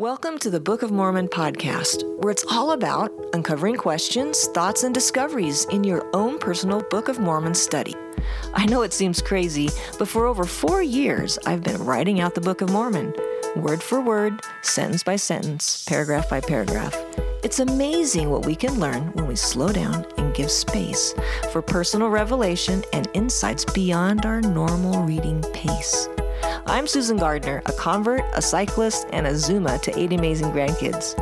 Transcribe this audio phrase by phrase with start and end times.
[0.00, 4.94] Welcome to the Book of Mormon podcast, where it's all about uncovering questions, thoughts, and
[4.94, 7.94] discoveries in your own personal Book of Mormon study.
[8.54, 9.68] I know it seems crazy,
[9.98, 13.12] but for over four years, I've been writing out the Book of Mormon,
[13.56, 16.96] word for word, sentence by sentence, paragraph by paragraph.
[17.44, 21.12] It's amazing what we can learn when we slow down and give space
[21.52, 26.08] for personal revelation and insights beyond our normal reading pace.
[26.70, 31.16] I'm Susan Gardner, a convert, a cyclist, and a Zuma to eight amazing grandkids.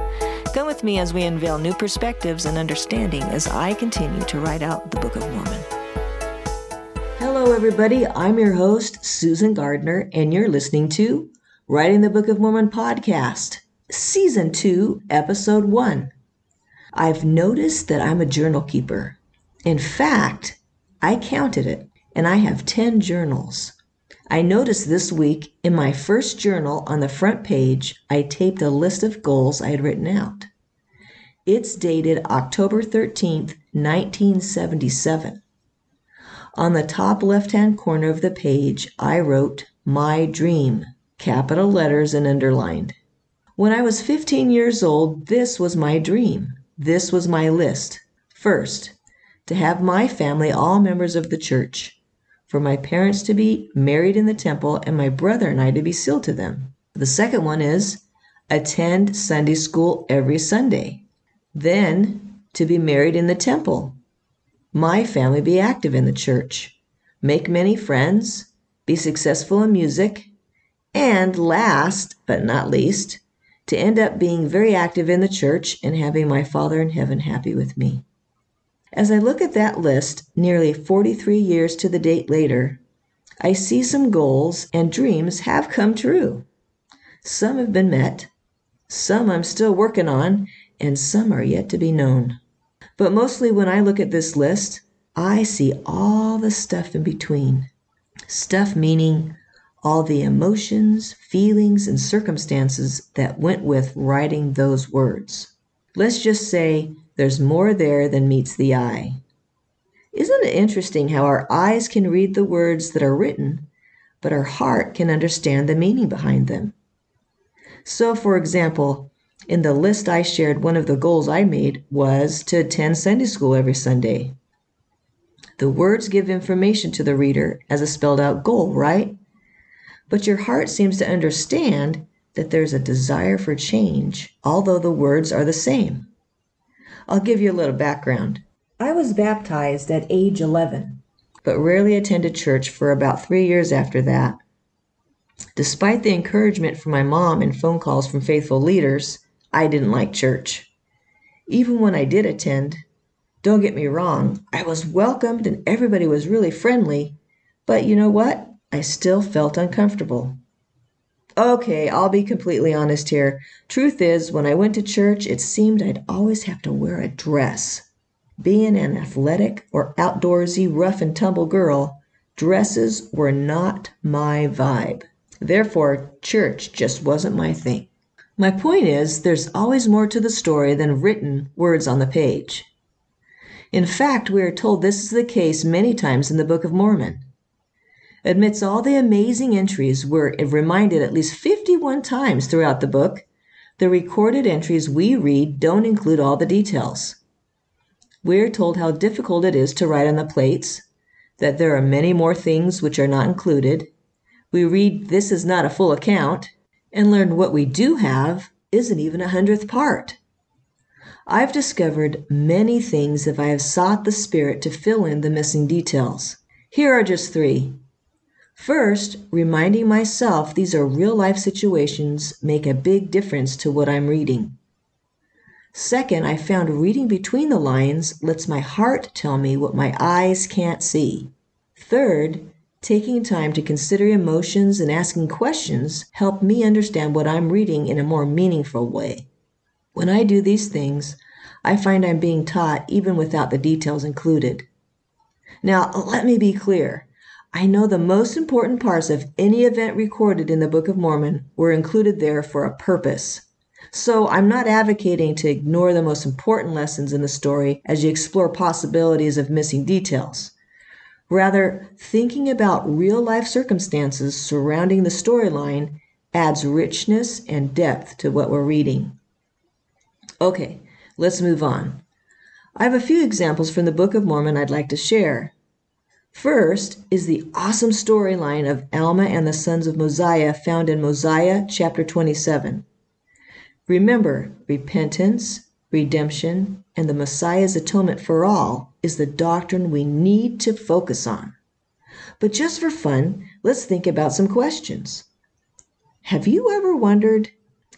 [0.53, 4.61] Come with me as we unveil new perspectives and understanding as I continue to write
[4.61, 5.65] out the Book of Mormon.
[7.19, 8.07] Hello, everybody.
[8.09, 11.31] I'm your host, Susan Gardner, and you're listening to
[11.67, 13.57] Writing the Book of Mormon podcast,
[13.91, 16.13] Season 2, Episode 1.
[16.93, 19.17] I've noticed that I'm a journal keeper.
[19.65, 20.61] In fact,
[21.01, 23.73] I counted it, and I have 10 journals.
[24.31, 28.69] I noticed this week in my first journal on the front page, I taped a
[28.69, 30.45] list of goals I had written out.
[31.47, 35.43] It's dated October 13th, 1977.
[36.57, 40.85] On the top left hand corner of the page, I wrote, My Dream,
[41.17, 42.93] capital letters and underlined.
[43.57, 46.53] When I was 15 years old, this was my dream.
[46.77, 47.99] This was my list.
[48.35, 48.93] First,
[49.47, 51.98] to have my family all members of the church
[52.49, 55.83] for my parents to be married in the temple and my brother and I to
[55.83, 56.75] be sealed to them.
[56.95, 58.03] The second one is
[58.51, 61.05] attend Sunday school every Sunday.
[61.55, 63.95] Then to be married in the temple.
[64.73, 66.77] My family be active in the church.
[67.21, 68.47] Make many friends.
[68.87, 70.25] Be successful in music.
[70.95, 73.19] And last but not least,
[73.67, 77.21] to end up being very active in the church and having my Father in heaven
[77.21, 78.05] happy with me.
[78.93, 82.81] As I look at that list, nearly 43 years to the date later,
[83.41, 86.45] I see some goals and dreams have come true.
[87.25, 88.29] Some have been met,
[88.89, 90.49] some I'm still working on,
[90.81, 92.41] and some are yet to be known.
[92.97, 94.81] But mostly when I look at this list,
[95.15, 97.69] I see all the stuff in between.
[98.27, 99.37] Stuff meaning
[99.83, 105.53] all the emotions, feelings, and circumstances that went with writing those words.
[105.95, 109.13] Let's just say there's more there than meets the eye.
[110.13, 113.67] Isn't it interesting how our eyes can read the words that are written,
[114.21, 116.75] but our heart can understand the meaning behind them?
[117.83, 119.11] So, for example,
[119.49, 123.27] in the list I shared, one of the goals I made was to attend Sunday
[123.27, 124.35] school every Sunday.
[125.59, 129.17] The words give information to the reader as a spelled out goal, right?
[130.09, 135.33] But your heart seems to understand that there's a desire for change, although the words
[135.33, 136.07] are the same.
[137.09, 138.43] I'll give you a little background.
[138.79, 141.03] I was baptized at age 11,
[141.43, 144.37] but rarely attended church for about three years after that.
[145.55, 149.21] Despite the encouragement from my mom and phone calls from faithful leaders,
[149.55, 150.71] I didn't like church.
[151.47, 152.77] Even when I did attend,
[153.43, 157.17] don't get me wrong, I was welcomed and everybody was really friendly,
[157.65, 158.47] but you know what?
[158.71, 160.37] I still felt uncomfortable.
[161.39, 163.41] Okay, I'll be completely honest here.
[163.69, 167.07] Truth is, when I went to church, it seemed I'd always have to wear a
[167.07, 167.81] dress.
[168.43, 172.01] Being an athletic or outdoorsy rough and tumble girl,
[172.35, 175.05] dresses were not my vibe.
[175.39, 177.87] Therefore, church just wasn't my thing.
[178.37, 182.65] My point is, there's always more to the story than written words on the page.
[183.71, 186.73] In fact, we are told this is the case many times in the Book of
[186.73, 187.21] Mormon.
[188.29, 193.25] Amidst all the amazing entries, we're reminded at least 51 times throughout the book,
[193.79, 197.17] the recorded entries we read don't include all the details.
[198.23, 200.83] We're told how difficult it is to write on the plates,
[201.39, 203.87] that there are many more things which are not included.
[204.53, 206.51] We read this is not a full account,
[206.93, 210.19] and learn what we do have isn't even a hundredth part.
[211.27, 215.67] I've discovered many things if I have sought the Spirit to fill in the missing
[215.67, 216.37] details.
[216.69, 217.73] Here are just three.
[218.59, 224.09] First, reminding myself these are real life situations make a big difference to what I'm
[224.09, 224.59] reading.
[225.73, 230.49] Second, I found reading between the lines lets my heart tell me what my eyes
[230.49, 231.31] can't see.
[231.77, 232.51] Third,
[232.83, 237.99] taking time to consider emotions and asking questions help me understand what I'm reading in
[237.99, 239.29] a more meaningful way.
[239.93, 241.17] When I do these things,
[241.65, 244.67] I find I'm being taught even without the details included.
[245.63, 247.07] Now, let me be clear.
[247.55, 251.47] I know the most important parts of any event recorded in the Book of Mormon
[251.57, 253.41] were included there for a purpose.
[253.91, 258.11] So I'm not advocating to ignore the most important lessons in the story as you
[258.11, 260.51] explore possibilities of missing details.
[261.31, 266.01] Rather, thinking about real life circumstances surrounding the storyline
[266.35, 269.19] adds richness and depth to what we're reading.
[270.41, 270.81] Okay,
[271.17, 272.03] let's move on.
[272.77, 275.55] I have a few examples from the Book of Mormon I'd like to share.
[276.33, 281.65] First is the awesome storyline of Alma and the sons of Mosiah found in Mosiah
[281.69, 282.85] chapter 27.
[283.89, 285.61] Remember, repentance,
[285.91, 291.55] redemption, and the Messiah's atonement for all is the doctrine we need to focus on.
[292.41, 295.25] But just for fun, let's think about some questions.
[296.23, 297.51] Have you ever wondered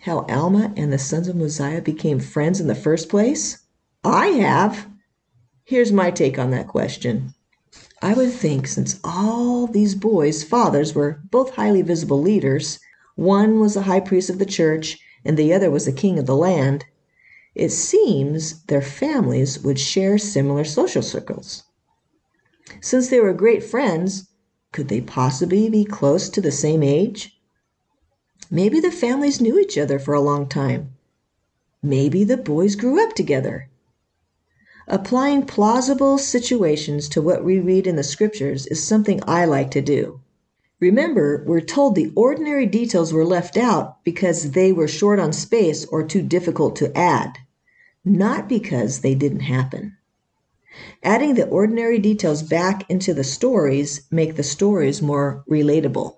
[0.02, 3.58] how Alma and the sons of Mosiah became friends in the first place?
[4.04, 4.86] I have.
[5.64, 7.34] Here's my take on that question.
[8.02, 12.78] I would think since all these boys' fathers were both highly visible leaders,
[13.14, 16.24] one was a high priest of the church and the other was a king of
[16.24, 16.86] the land,
[17.54, 21.64] it seems their families would share similar social circles.
[22.80, 24.28] Since they were great friends,
[24.72, 27.38] could they possibly be close to the same age?
[28.50, 30.94] Maybe the families knew each other for a long time.
[31.82, 33.68] Maybe the boys grew up together.
[34.92, 39.80] Applying plausible situations to what we read in the scriptures is something I like to
[39.80, 40.20] do.
[40.80, 45.84] Remember, we're told the ordinary details were left out because they were short on space
[45.84, 47.38] or too difficult to add,
[48.04, 49.96] not because they didn't happen.
[51.04, 56.16] Adding the ordinary details back into the stories make the stories more relatable.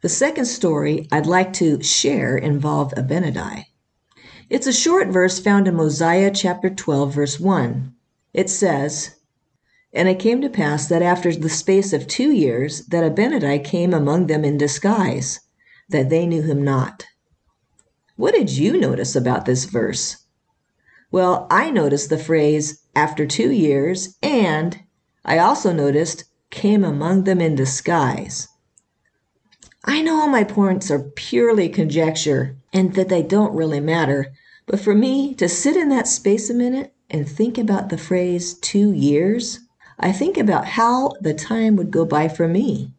[0.00, 3.66] The second story I'd like to share involved Abinadi.
[4.52, 7.94] It's a short verse found in Mosiah chapter 12, verse 1.
[8.34, 9.14] It says,
[9.94, 13.94] And it came to pass that after the space of two years, that Abinadi came
[13.94, 15.40] among them in disguise,
[15.88, 17.06] that they knew him not.
[18.16, 20.18] What did you notice about this verse?
[21.10, 24.80] Well, I noticed the phrase after two years, and
[25.24, 28.48] I also noticed came among them in disguise.
[29.82, 34.34] I know all my points are purely conjecture and that they don't really matter,
[34.72, 38.54] but for me to sit in that space a minute and think about the phrase
[38.54, 39.60] two years,
[40.00, 42.94] I think about how the time would go by for me.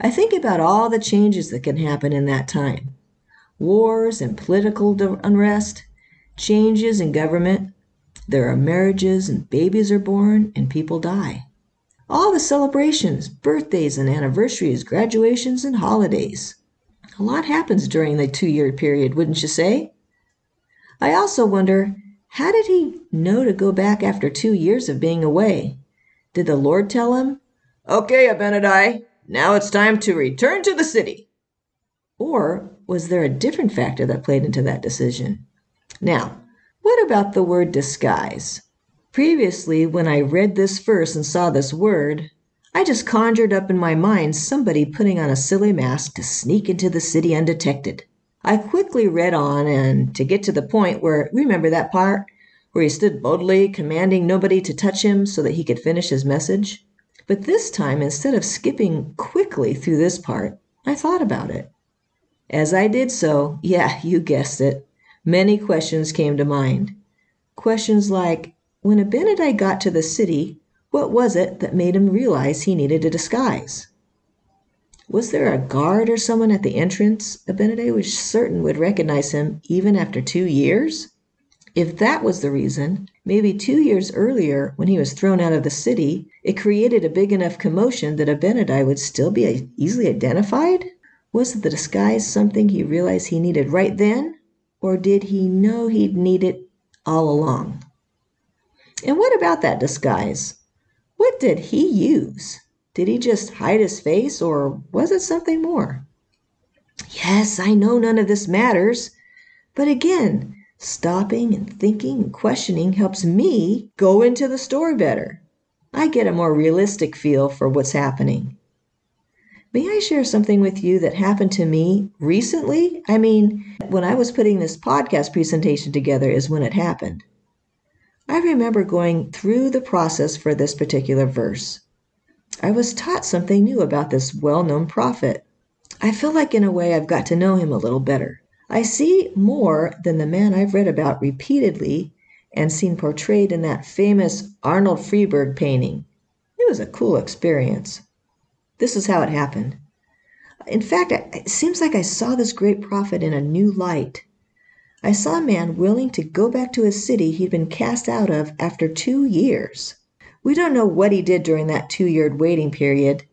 [0.00, 2.96] I think about all the changes that can happen in that time
[3.60, 5.84] wars and political unrest,
[6.36, 7.72] changes in government.
[8.26, 11.44] There are marriages and babies are born and people die.
[12.10, 16.56] All the celebrations, birthdays and anniversaries, graduations and holidays.
[17.20, 19.93] A lot happens during the two year period, wouldn't you say?
[21.00, 21.96] I also wonder
[22.28, 25.78] how did he know to go back after two years of being away?
[26.32, 27.40] Did the Lord tell him,
[27.88, 31.28] Okay, Abinadi, now it's time to return to the city?
[32.18, 35.46] Or was there a different factor that played into that decision?
[36.00, 36.40] Now,
[36.82, 38.62] what about the word disguise?
[39.12, 42.30] Previously, when I read this verse and saw this word,
[42.74, 46.68] I just conjured up in my mind somebody putting on a silly mask to sneak
[46.68, 48.04] into the city undetected.
[48.46, 52.26] I quickly read on and to get to the point where, remember that part?
[52.72, 56.26] Where he stood boldly, commanding nobody to touch him so that he could finish his
[56.26, 56.86] message?
[57.26, 61.70] But this time, instead of skipping quickly through this part, I thought about it.
[62.50, 64.86] As I did so, yeah, you guessed it,
[65.24, 66.94] many questions came to mind.
[67.56, 70.60] Questions like When Abinadi got to the city,
[70.90, 73.86] what was it that made him realize he needed a disguise?
[75.08, 77.38] Was there a guard or someone at the entrance?
[77.46, 81.08] Abinadi was certain would recognize him even after two years.
[81.74, 85.62] If that was the reason, maybe two years earlier, when he was thrown out of
[85.62, 90.08] the city, it created a big enough commotion that Abinadi would still be uh, easily
[90.08, 90.86] identified?
[91.32, 94.36] Was the disguise something he realized he needed right then?
[94.80, 96.68] Or did he know he'd need it
[97.04, 97.84] all along?
[99.04, 100.54] And what about that disguise?
[101.16, 102.60] What did he use?
[102.94, 106.06] Did he just hide his face, or was it something more?
[107.10, 109.10] Yes, I know none of this matters.
[109.74, 115.42] But again, stopping and thinking and questioning helps me go into the story better.
[115.92, 118.56] I get a more realistic feel for what's happening.
[119.72, 123.02] May I share something with you that happened to me recently?
[123.08, 127.24] I mean, when I was putting this podcast presentation together, is when it happened.
[128.28, 131.80] I remember going through the process for this particular verse.
[132.62, 135.44] I was taught something new about this well known prophet.
[136.00, 138.42] I feel like, in a way, I've got to know him a little better.
[138.70, 142.14] I see more than the man I've read about repeatedly
[142.52, 146.04] and seen portrayed in that famous Arnold Friberg painting.
[146.56, 148.02] It was a cool experience.
[148.78, 149.76] This is how it happened.
[150.66, 154.24] In fact, it seems like I saw this great prophet in a new light.
[155.02, 158.30] I saw a man willing to go back to a city he'd been cast out
[158.30, 159.96] of after two years.
[160.44, 163.24] We don't know what he did during that two year waiting period,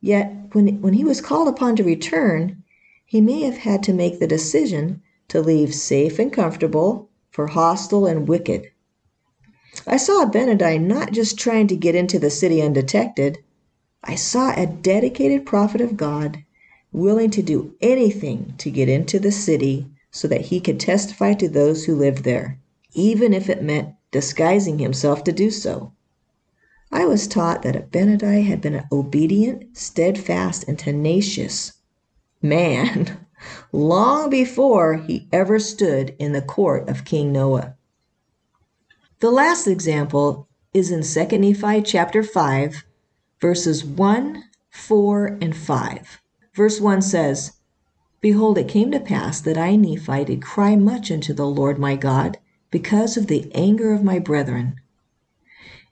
[0.00, 2.64] yet when, when he was called upon to return,
[3.04, 8.04] he may have had to make the decision to leave safe and comfortable for hostile
[8.04, 8.66] and wicked.
[9.86, 13.38] I saw Abinadi not just trying to get into the city undetected.
[14.02, 16.42] I saw a dedicated prophet of God
[16.92, 21.48] willing to do anything to get into the city so that he could testify to
[21.48, 22.58] those who lived there,
[22.92, 25.92] even if it meant disguising himself to do so.
[26.92, 31.72] I was taught that Abinadi had been an obedient, steadfast, and tenacious
[32.40, 33.26] man
[33.72, 37.74] long before he ever stood in the court of King Noah.
[39.20, 42.84] The last example is in 2 Nephi chapter 5,
[43.40, 46.20] verses 1, 4, and 5.
[46.54, 47.52] Verse 1 says,
[48.20, 51.96] Behold, it came to pass that I, Nephi, did cry much unto the Lord my
[51.96, 52.38] God
[52.70, 54.80] because of the anger of my brethren.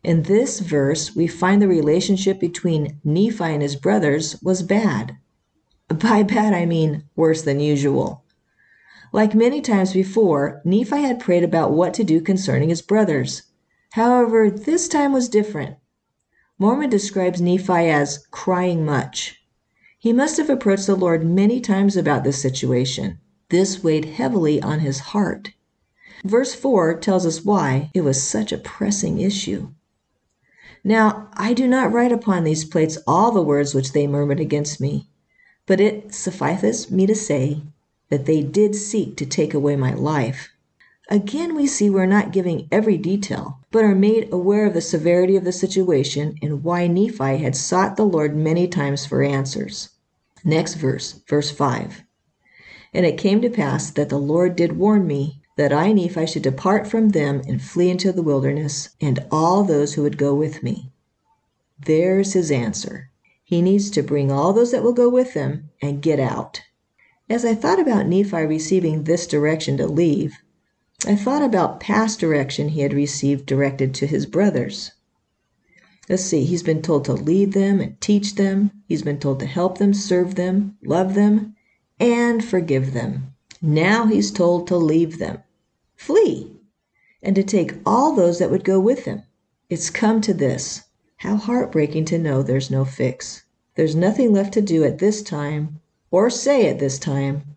[0.05, 5.17] In this verse, we find the relationship between Nephi and his brothers was bad.
[5.89, 8.23] By bad, I mean worse than usual.
[9.13, 13.45] Like many times before, Nephi had prayed about what to do concerning his brothers.
[13.93, 15.77] However, this time was different.
[16.59, 19.43] Mormon describes Nephi as crying much.
[19.99, 23.21] He must have approached the Lord many times about this situation.
[23.49, 25.53] This weighed heavily on his heart.
[26.25, 29.73] Verse 4 tells us why it was such a pressing issue.
[30.87, 34.83] Now, I do not write upon these plates all the words which they murmured against
[34.83, 35.09] me,
[35.64, 37.62] but it sufficeth me to say
[38.11, 40.50] that they did seek to take away my life.
[41.09, 45.37] Again, we see we're not giving every detail, but are made aware of the severity
[45.37, 49.88] of the situation and why Nephi had sought the Lord many times for answers.
[50.45, 52.03] Next verse, verse 5.
[52.93, 56.43] And it came to pass that the Lord did warn me that I, Nephi, should
[56.43, 60.63] depart from them and flee into the wilderness, and all those who would go with
[60.63, 60.93] me.
[61.79, 63.11] There's his answer.
[63.45, 66.63] He needs to bring all those that will go with him and get out.
[67.29, 70.37] As I thought about Nephi receiving this direction to leave,
[71.07, 74.93] I thought about past direction he had received directed to his brothers.
[76.09, 79.47] Let's see, he's been told to lead them and teach them, he's been told to
[79.47, 81.55] help them, serve them, love them,
[82.01, 83.34] and forgive them.
[83.63, 85.39] Now he's told to leave them,
[85.97, 86.61] flee,
[87.23, 89.23] and to take all those that would go with him.
[89.71, 90.83] It's come to this.
[91.17, 93.45] How heartbreaking to know there's no fix.
[93.77, 95.81] There's nothing left to do at this time
[96.11, 97.57] or say at this time,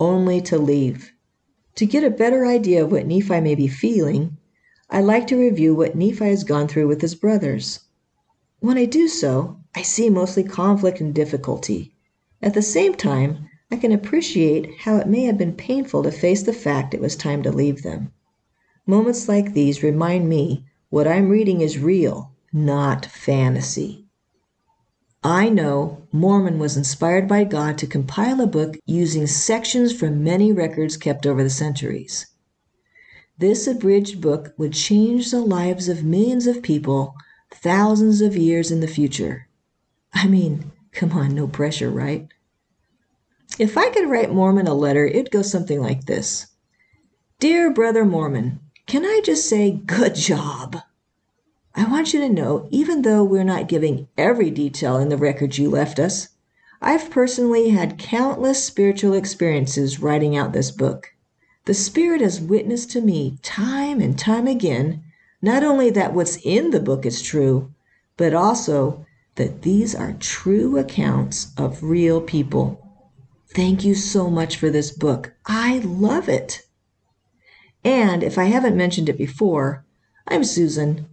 [0.00, 1.12] only to leave.
[1.74, 4.36] To get a better idea of what Nephi may be feeling,
[4.90, 7.80] I like to review what Nephi has gone through with his brothers.
[8.60, 11.94] When I do so, I see mostly conflict and difficulty.
[12.40, 16.42] At the same time, I can appreciate how it may have been painful to face
[16.42, 18.12] the fact it was time to leave them.
[18.86, 24.06] Moments like these remind me what I'm reading is real, not fantasy.
[25.22, 30.52] I know Mormon was inspired by God to compile a book using sections from many
[30.52, 32.26] records kept over the centuries.
[33.36, 37.14] This abridged book would change the lives of millions of people
[37.50, 39.48] thousands of years in the future.
[40.14, 42.28] I mean, come on, no pressure, right?
[43.58, 46.46] If I could write Mormon a letter, it'd go something like this
[47.40, 50.76] Dear Brother Mormon, can I just say good job?
[51.74, 55.58] I want you to know, even though we're not giving every detail in the records
[55.58, 56.28] you left us,
[56.80, 61.12] I've personally had countless spiritual experiences writing out this book.
[61.64, 65.02] The Spirit has witnessed to me time and time again
[65.42, 67.72] not only that what's in the book is true,
[68.16, 72.84] but also that these are true accounts of real people.
[73.50, 75.32] Thank you so much for this book.
[75.46, 76.66] I love it.
[77.84, 79.84] And if I haven't mentioned it before,
[80.26, 81.08] I'm Susan,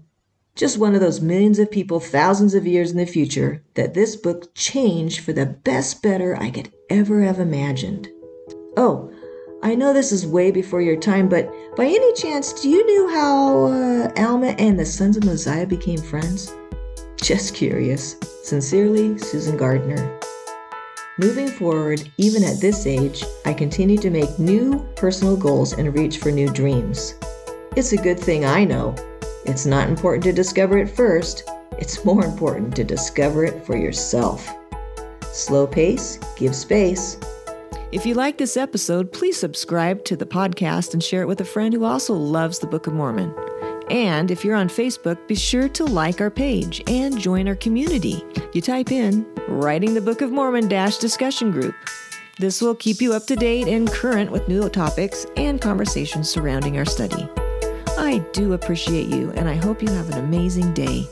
[0.55, 4.15] just one of those millions of people thousands of years in the future that this
[4.15, 8.09] book changed for the best better I could ever have imagined.
[8.77, 9.11] Oh,
[9.63, 13.13] I know this is way before your time, but by any chance, do you know
[13.13, 16.53] how uh, Alma and the Sons of Mosiah became friends?
[17.21, 18.15] Just curious.
[18.43, 20.19] Sincerely, Susan Gardner.
[21.17, 26.17] Moving forward, even at this age, I continue to make new personal goals and reach
[26.17, 27.15] for new dreams.
[27.77, 28.95] It's a good thing I know
[29.45, 34.49] it's not important to discover it first, it's more important to discover it for yourself.
[35.31, 37.17] Slow pace, give space.
[37.93, 41.45] If you like this episode, please subscribe to the podcast and share it with a
[41.45, 43.33] friend who also loves the Book of Mormon.
[43.89, 48.23] And if you're on Facebook, be sure to like our page and join our community.
[48.53, 51.75] You type in Writing the Book of Mormon Dash Discussion Group.
[52.37, 56.77] This will keep you up to date and current with new topics and conversations surrounding
[56.77, 57.29] our study.
[57.97, 61.07] I do appreciate you, and I hope you have an amazing day.